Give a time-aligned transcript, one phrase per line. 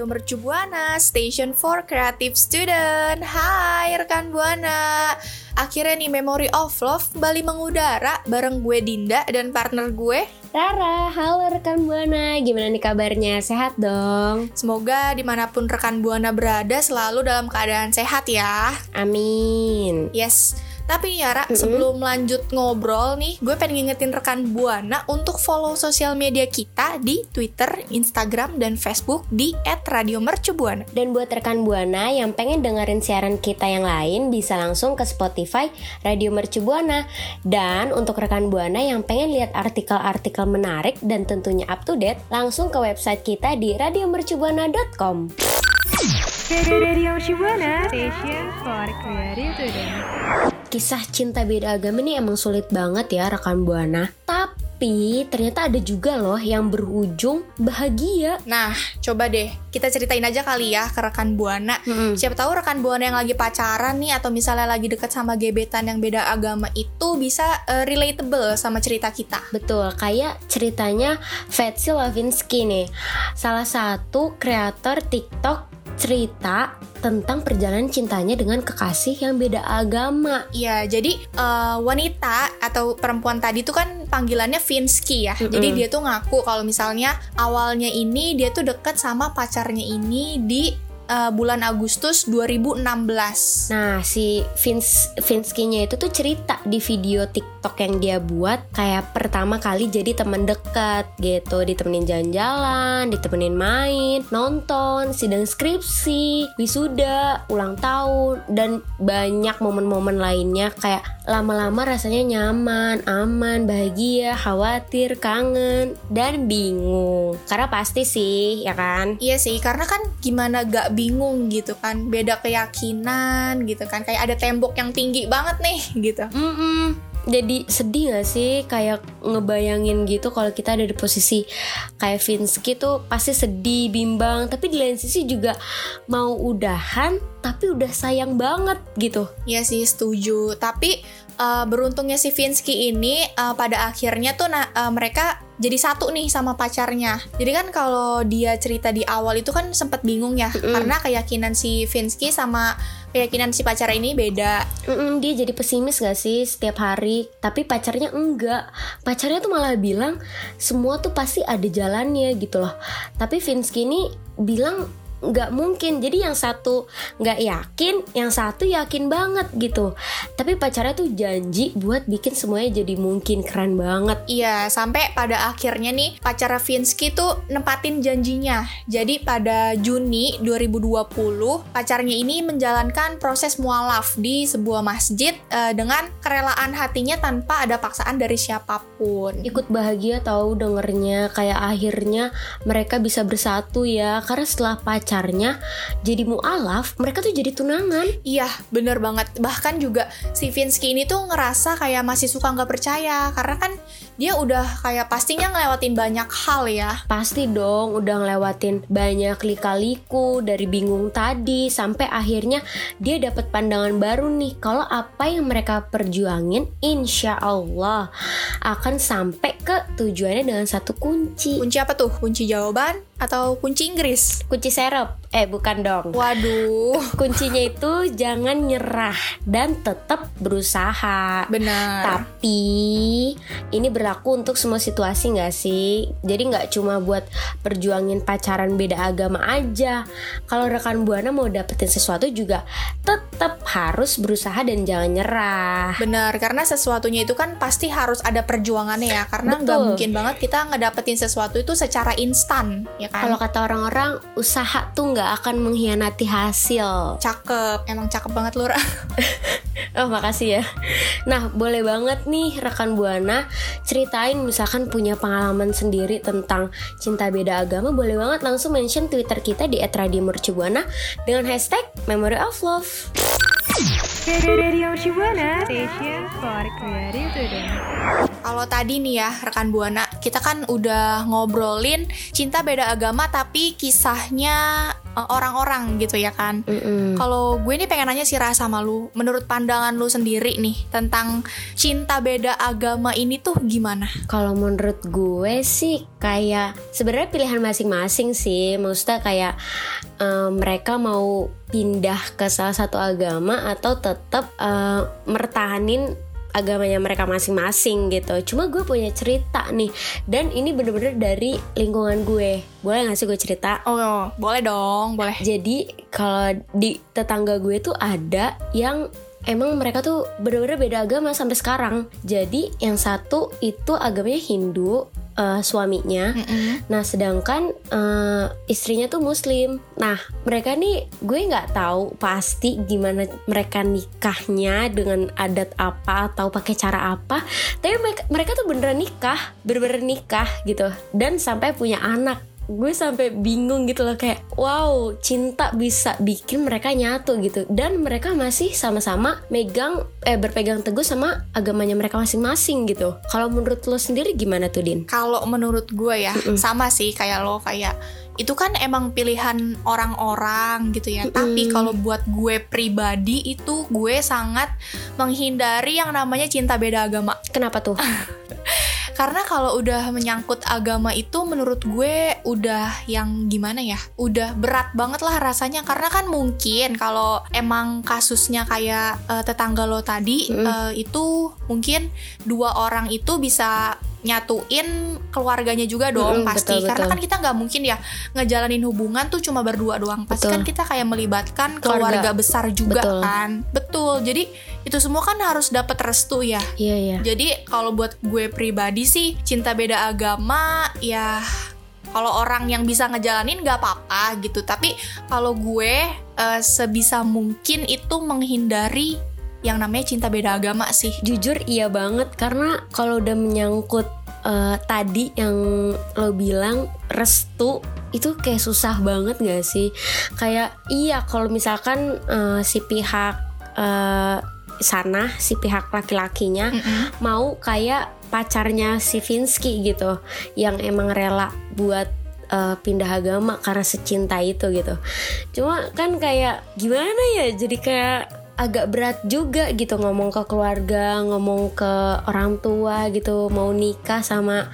[0.00, 3.20] Radio Mercu Buana, Station for Creative Student.
[3.20, 5.12] Hai rekan Buana.
[5.60, 10.24] Akhirnya nih Memory of Love kembali mengudara bareng gue Dinda dan partner gue.
[10.56, 13.44] Rara, halo rekan Buana, gimana nih kabarnya?
[13.44, 14.48] Sehat dong?
[14.56, 18.72] Semoga di mana pun rekan Buana berada selalu dalam keadaan sehat ya.
[18.96, 20.08] Amin.
[20.16, 20.56] Yes.
[20.90, 26.18] Tapi ya Ra, sebelum lanjut ngobrol nih, gue pengen ngingetin rekan Buana untuk follow sosial
[26.18, 30.90] media kita di Twitter, Instagram, dan Facebook di @radiomercubuana.
[30.90, 35.70] Dan buat rekan Buana yang pengen dengerin siaran kita yang lain bisa langsung ke Spotify
[36.02, 37.06] Radio Mercu Buana.
[37.46, 42.66] Dan untuk rekan Buana yang pengen lihat artikel-artikel menarik dan tentunya up to date, langsung
[42.66, 45.30] ke website kita di radiomercubuana.com.
[46.50, 50.59] Radio Shibuana, Station for Creative Student.
[50.70, 54.06] Kisah cinta beda agama ini emang sulit banget ya rekan Buana.
[54.22, 58.38] Tapi ternyata ada juga loh yang berujung bahagia.
[58.46, 58.70] Nah,
[59.02, 61.74] coba deh kita ceritain aja kali ya ke rekan Buana.
[61.82, 62.14] Mm-mm.
[62.14, 65.98] Siapa tahu rekan Buana yang lagi pacaran nih atau misalnya lagi deket sama gebetan yang
[65.98, 69.42] beda agama itu bisa eh, relatable sama cerita kita.
[69.50, 71.18] Betul, kayak ceritanya
[71.50, 72.86] Fetsi Lavinsky nih
[73.34, 75.69] Salah satu kreator TikTok
[76.00, 83.36] cerita tentang perjalanan cintanya dengan kekasih yang beda agama Iya, jadi eh, wanita atau perempuan
[83.36, 85.36] tadi tuh kan panggilannya Vinsky ya.
[85.36, 85.52] Mm-mm.
[85.52, 90.72] Jadi dia tuh ngaku kalau misalnya awalnya ini dia tuh deket sama pacarnya ini di
[91.06, 92.80] eh, bulan Agustus 2016.
[93.76, 99.56] Nah si Vince Vinsky-nya itu tuh cerita di video TikTok yang dia buat Kayak pertama
[99.60, 101.64] kali jadi teman dekat gitu.
[101.64, 110.72] Ditemenin jalan-jalan, ditemenin main, nonton, sidang skripsi, wisuda, ulang tahun Dan banyak momen-momen lainnya.
[110.76, 117.38] Kayak lama-lama rasanya nyaman, aman, bahagia, khawatir, kangen, dan bingung.
[117.46, 119.20] Karena pasti sih ya kan?
[119.22, 124.34] Iya sih, karena kan gimana gak bingung gitu kan, beda keyakinan gitu kan, kayak ada
[124.34, 126.24] tembok yang tinggi banget nih gitu.
[126.34, 127.09] Mm-mm.
[127.30, 128.66] Jadi sedih gak sih?
[128.66, 131.46] Kayak ngebayangin gitu kalau kita ada di posisi
[131.96, 134.50] kayak Vinsky tuh pasti sedih, bimbang.
[134.50, 135.54] Tapi di lain sisi juga
[136.10, 139.30] mau udahan tapi udah sayang banget gitu.
[139.46, 140.58] Iya sih, setuju.
[140.58, 141.00] Tapi
[141.38, 146.56] eh, beruntungnya si Vinsky ini eh, pada akhirnya tuh eh, mereka jadi satu nih sama
[146.56, 147.20] pacarnya.
[147.36, 151.84] Jadi kan kalau dia cerita di awal itu kan sempat bingung ya, karena keyakinan si
[151.84, 152.80] Vinsky sama
[153.10, 154.64] keyakinan si pacar ini beda.
[154.86, 157.26] Mm-mm, Dia jadi pesimis gak sih setiap hari?
[157.42, 158.70] Tapi pacarnya enggak.
[159.02, 160.18] Pacarnya tuh malah bilang
[160.56, 162.74] Semua tuh pasti ada jalannya gitu loh.
[163.18, 164.88] Tapi Vinsky ini bilang
[165.20, 166.88] nggak mungkin jadi yang satu
[167.20, 169.92] nggak yakin yang satu yakin banget gitu
[170.34, 175.90] tapi pacarnya tuh janji buat bikin semuanya jadi mungkin keren banget Iya, sampai pada akhirnya
[175.90, 178.62] nih pacar Vinsky tuh nempatin janjinya.
[178.86, 181.10] Jadi pada Juni 2020,
[181.74, 188.22] pacarnya ini menjalankan proses mualaf di sebuah masjid eh, dengan kerelaan hatinya tanpa ada paksaan
[188.22, 189.42] dari siapa pun.
[189.42, 192.30] ikut bahagia tahu dengernya kayak akhirnya
[192.68, 194.76] mereka bisa bersatu ya karena setelah
[195.10, 195.58] pacarnya
[196.06, 199.26] jadi mualaf mereka tuh jadi tunangan Iya, bener banget.
[199.42, 203.72] Bahkan juga si Vinsky ini tuh ngerasa kayak masih suka nggak percaya karena kan
[204.20, 207.00] dia udah kayak pastinya ngelewatin banyak hal ya.
[207.08, 212.60] Pasti dong udah ngelewatin banyak lika-liku dari bingung tadi sampai akhirnya
[213.00, 218.12] dia dapat pandangan baru nih kalau apa yang mereka perjuangin insya Allah
[218.60, 222.12] akan sampai ke tujuannya dengan satu kunci Kunci apa tuh?
[222.12, 224.44] Kunci jawaban atau kunci Inggris?
[224.50, 226.06] kunci serep Eh bukan dong.
[226.10, 229.14] Waduh, Kuncinya itu jangan nyerah
[229.46, 231.46] dan tetap berusaha.
[231.46, 232.02] benar.
[232.02, 232.58] Tapi
[233.70, 236.10] ini berlaku untuk semua situasi nggak sih?
[236.26, 237.22] Jadi nggak cuma buat
[237.62, 240.02] perjuangin pacaran beda agama aja.
[240.50, 242.66] Kalau rekan buana mau dapetin sesuatu juga
[243.06, 245.94] tetap harus berusaha dan jangan nyerah.
[246.02, 249.24] Benar, karena sesuatunya itu kan pasti harus ada perjuangannya ya.
[249.30, 249.88] Karena nggak Betul.
[249.94, 253.30] mungkin banget kita ngedapetin sesuatu itu secara instan, ya kan?
[253.30, 257.20] Kalau kata orang-orang, usaha tuh nggak akan mengkhianati hasil.
[257.20, 258.66] cakep, emang cakep banget lu.
[258.68, 258.80] Ra.
[259.98, 260.64] Oh makasih ya.
[261.26, 263.50] Nah boleh banget nih rekan buana
[263.82, 266.70] ceritain misalkan punya pengalaman sendiri tentang
[267.02, 270.86] cinta beda agama boleh banget langsung mention Twitter kita di @radiomercubuana
[271.26, 273.10] dengan hashtag Memory of Love.
[274.46, 278.29] Radio Shibuana Station for Creative.
[278.40, 284.90] Kalau tadi nih ya rekan buana, kita kan udah ngobrolin cinta beda agama tapi kisahnya
[285.14, 286.64] eh, orang-orang gitu ya kan.
[286.64, 287.20] Mm-mm.
[287.20, 291.44] Kalau gue nih pengen nanya sih Ra sama lu, menurut pandangan lu sendiri nih tentang
[291.76, 294.08] cinta beda agama ini tuh gimana?
[294.26, 298.80] Kalau menurut gue sih kayak sebenarnya pilihan masing-masing sih.
[298.80, 299.54] Maksudnya kayak
[300.16, 308.10] eh, mereka mau pindah ke salah satu agama atau tetap eh, mertahanin agamanya mereka masing-masing
[308.12, 308.54] gitu.
[308.54, 309.90] Cuma gue punya cerita nih
[310.26, 312.62] dan ini bener-bener dari lingkungan gue.
[312.80, 313.84] Boleh gak sih gue cerita?
[313.86, 315.36] Oh, boleh dong, boleh.
[315.40, 319.10] Jadi kalau di tetangga gue tuh ada yang
[319.48, 321.96] emang mereka tuh bener-bener beda agama sampai sekarang.
[322.24, 325.08] Jadi yang satu itu agamanya Hindu,
[325.38, 326.34] eh, suaminya.
[326.34, 326.90] Mm-mm.
[326.90, 329.78] Nah sedangkan eh, istrinya tuh Muslim.
[329.98, 336.74] Nah mereka nih gue nggak tahu pasti gimana mereka nikahnya dengan adat apa atau pakai
[336.74, 337.42] cara apa.
[337.78, 340.90] Tapi mereka, mereka tuh beneran nikah, bener-bener nikah gitu.
[341.14, 346.94] Dan sampai punya anak gue sampai bingung gitu loh kayak wow cinta bisa bikin mereka
[346.94, 347.66] nyatu gitu.
[347.66, 353.18] Dan mereka masih sama-sama megang eh berpegang teguh sama agamanya mereka masing-masing gitu.
[353.26, 355.02] Kalau menurut lo sendiri gimana tuh din?
[355.02, 357.98] Kalau menurut gue ya, sama sih kayak lo kayak
[358.38, 361.28] itu kan emang pilihan orang-orang gitu ya.
[361.28, 364.70] Tapi kalau buat gue pribadi itu gue sangat
[365.20, 367.36] menghindari yang namanya cinta beda agama.
[367.50, 367.98] kenapa tuh
[369.20, 374.00] Karena kalau udah menyangkut agama itu menurut gue udah yang gimana ya?
[374.16, 380.00] Udah berat banget lah rasanya karena kan mungkin kalau emang kasusnya kayak eh, tetangga lo
[380.00, 382.08] tadi eh, itu mungkin
[382.48, 387.12] dua orang itu bisa nyatuin keluarganya juga dong Mm-mm, pasti betul, karena betul.
[387.16, 387.96] kan kita nggak mungkin ya
[388.36, 390.54] ngejalanin hubungan tuh cuma berdua doang pasti Betul.
[390.58, 392.20] kan kita kayak melibatkan Keluarga.
[392.20, 393.20] keluarga besar juga Betul.
[393.24, 394.44] kan betul jadi
[394.84, 399.40] itu semua kan harus dapat restu ya iya iya jadi kalau buat gue pribadi sih
[399.40, 401.40] cinta beda agama ya
[402.10, 404.66] kalau orang yang bisa ngejalanin nggak apa-apa gitu.
[404.66, 404.94] Tapi
[405.30, 409.14] kalau gue eh, sebisa mungkin itu menghindari
[409.60, 411.12] yang namanya cinta beda agama sih.
[411.20, 414.08] Jujur iya banget karena kalau udah menyangkut
[414.44, 415.56] eh, tadi yang
[415.96, 419.92] lo bilang restu itu kayak susah banget gak sih?
[420.40, 423.36] Kayak iya kalau misalkan eh, si pihak
[423.76, 424.38] eh,
[424.80, 427.20] sana si pihak laki-lakinya Mm-mm.
[427.20, 430.24] mau kayak pacarnya si Vinsky gitu
[430.56, 432.08] yang emang rela buat
[432.48, 434.96] eh, pindah agama karena secinta itu gitu.
[435.52, 441.72] Cuma kan kayak gimana ya jadi kayak agak berat juga gitu ngomong ke keluarga, ngomong
[441.72, 441.92] ke
[442.28, 444.68] orang tua gitu, mau nikah sama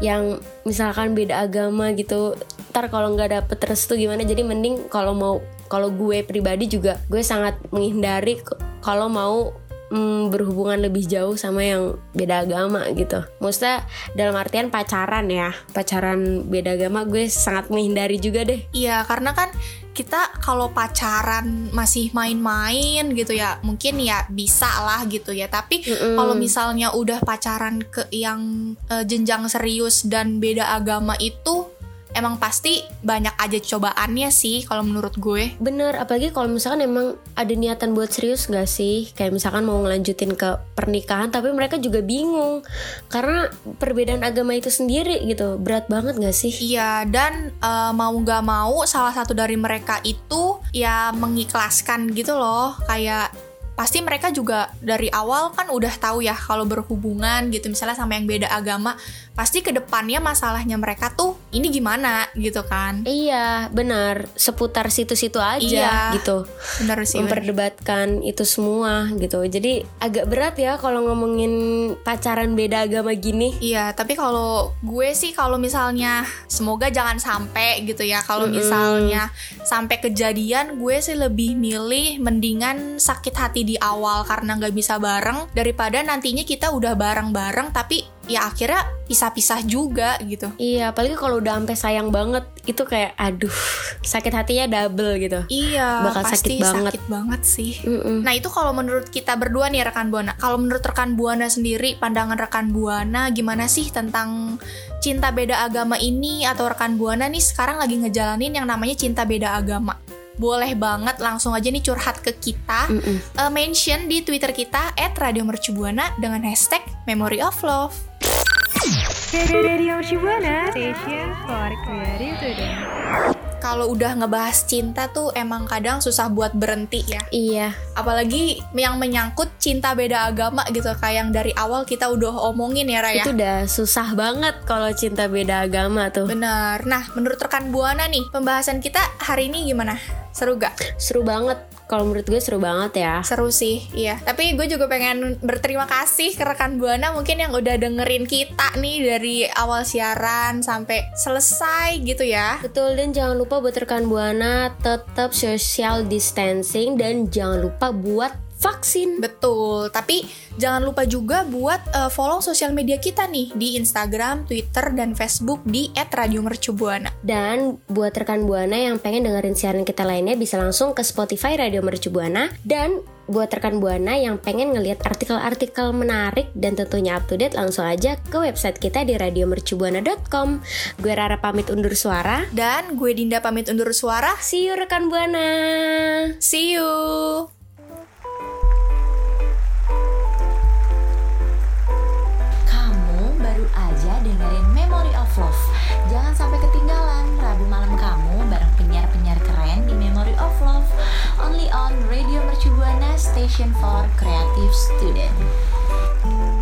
[0.00, 2.32] yang misalkan beda agama gitu.
[2.72, 4.24] Ntar kalau nggak dapet restu gimana?
[4.24, 8.40] Jadi mending kalau mau kalau gue pribadi juga gue sangat menghindari
[8.80, 9.52] kalau mau
[9.90, 13.22] mm, berhubungan lebih jauh sama yang beda agama gitu.
[13.38, 13.86] Maksudnya
[14.18, 18.60] dalam artian pacaran ya, pacaran beda agama gue sangat menghindari juga deh.
[18.74, 19.50] Iya, karena kan
[19.96, 25.48] kita kalau pacaran masih main-main gitu ya, mungkin ya bisa lah gitu ya.
[25.48, 26.14] Tapi Mm-mm.
[26.20, 31.75] kalau misalnya udah pacaran ke yang eh, jenjang serius dan beda agama itu
[32.14, 35.56] emang pasti banyak aja cobaannya sih kalau menurut gue.
[35.58, 39.10] Bener, apalagi kalau misalkan emang ada niatan buat serius gak sih?
[39.16, 42.62] Kayak misalkan mau ngelanjutin ke pernikahan, tapi mereka juga bingung
[43.10, 46.52] karena perbedaan agama itu sendiri gitu, berat banget gak sih?
[46.52, 52.76] Iya, dan eh, mau nggak mau salah satu dari mereka itu ya mengikhlaskan gitu loh,
[52.86, 53.45] kayak
[53.76, 58.24] pasti mereka juga dari awal kan udah tahu ya kalau berhubungan gitu misalnya sama yang
[58.24, 58.96] beda agama
[59.36, 64.32] pasti ke depannya masalahnya mereka tuh ini gimana gitu kan Iya, benar.
[64.32, 66.16] Seputar situ-situ aja Iya.
[66.16, 66.48] gitu.
[66.80, 67.44] bener sih bener.
[67.44, 69.44] Memperdebatkan itu semua gitu.
[69.44, 71.52] Jadi agak berat ya kalau ngomongin
[72.00, 73.52] pacaran beda agama gini.
[73.60, 78.24] Iya, tapi kalau gue sih kalau misalnya semoga jangan sampai gitu ya.
[78.24, 78.56] Kalau Mm-mm.
[78.56, 79.28] misalnya
[79.62, 85.50] sampai kejadian, gue sih lebih milih mendingan sakit hati di awal karena nggak bisa bareng
[85.50, 90.50] daripada nantinya kita udah bareng-bareng tapi ya akhirnya pisah-pisah juga gitu.
[90.58, 93.54] Iya, apalagi kalau udah sampai sayang banget, itu kayak aduh,
[94.02, 95.40] sakit hatinya double gitu.
[95.46, 96.82] Iya, Bakal pasti sakit banget.
[96.90, 97.72] sakit banget sih.
[97.86, 98.26] Mm-mm.
[98.26, 100.34] Nah itu kalau menurut kita berdua nih rekan buana.
[100.42, 104.58] Kalau menurut rekan buana sendiri, pandangan rekan buana gimana sih tentang
[104.98, 109.54] cinta beda agama ini atau rekan buana nih sekarang lagi ngejalanin yang namanya cinta beda
[109.54, 109.94] agama.
[110.36, 112.88] Boleh banget langsung aja nih curhat ke kita.
[112.92, 113.16] Mm-mm.
[113.20, 117.96] Eh, mention di Twitter kita @radiomercubuana dengan hashtag Memory of Love.
[119.52, 123.35] Radio Shibuana Station for Creative Student.
[123.66, 127.18] Kalau udah ngebahas cinta tuh emang kadang susah buat berhenti ya.
[127.34, 132.86] Iya, Apalagi yang menyangkut cinta beda agama gitu kayak yang dari awal kita udah omongin
[132.86, 133.26] ya Raya.
[133.26, 136.30] itu udah susah banget kalau cinta beda agama tuh.
[136.30, 136.86] Bener.
[136.86, 139.98] Nah, menurut rekan Buana nih, pembahasan kita hari ini gimana?
[140.30, 140.78] Seru gak?
[140.94, 141.58] Seru banget.
[141.86, 143.14] Kalau menurut gue seru banget ya.
[143.22, 144.18] Seru sih, iya.
[144.26, 148.96] Tapi gue juga pengen berterima kasih ke rekan Buana mungkin yang udah dengerin kita nih
[149.06, 152.58] dari awal siaran sampai selesai gitu ya.
[152.58, 159.20] Betul dan jangan lupa buat rekan buana tetap social distancing dan jangan lupa buat vaksin.
[159.20, 164.92] Betul, tapi jangan lupa juga buat eh, follow sosial media kita nih di Instagram, Twitter,
[164.96, 167.12] dan Facebook di @radiomercubuana.
[167.20, 171.84] Dan buat rekan buana yang pengen dengerin siaran kita lainnya bisa langsung ke Spotify Radio
[171.84, 177.34] Mercu Buana dan buat rekan buana yang pengen ngelihat artikel-artikel menarik dan tentunya up to
[177.34, 180.62] date langsung aja ke website kita di radiomercubuana.com.
[181.02, 182.46] Gue Rara pamit undur suara.
[182.54, 184.38] Dan gue Dinda pamit undur suara.
[184.38, 185.48] See you rekan buana.
[186.38, 187.55] See you.
[202.16, 206.55] Radio Mercubuana Station for Creative Student.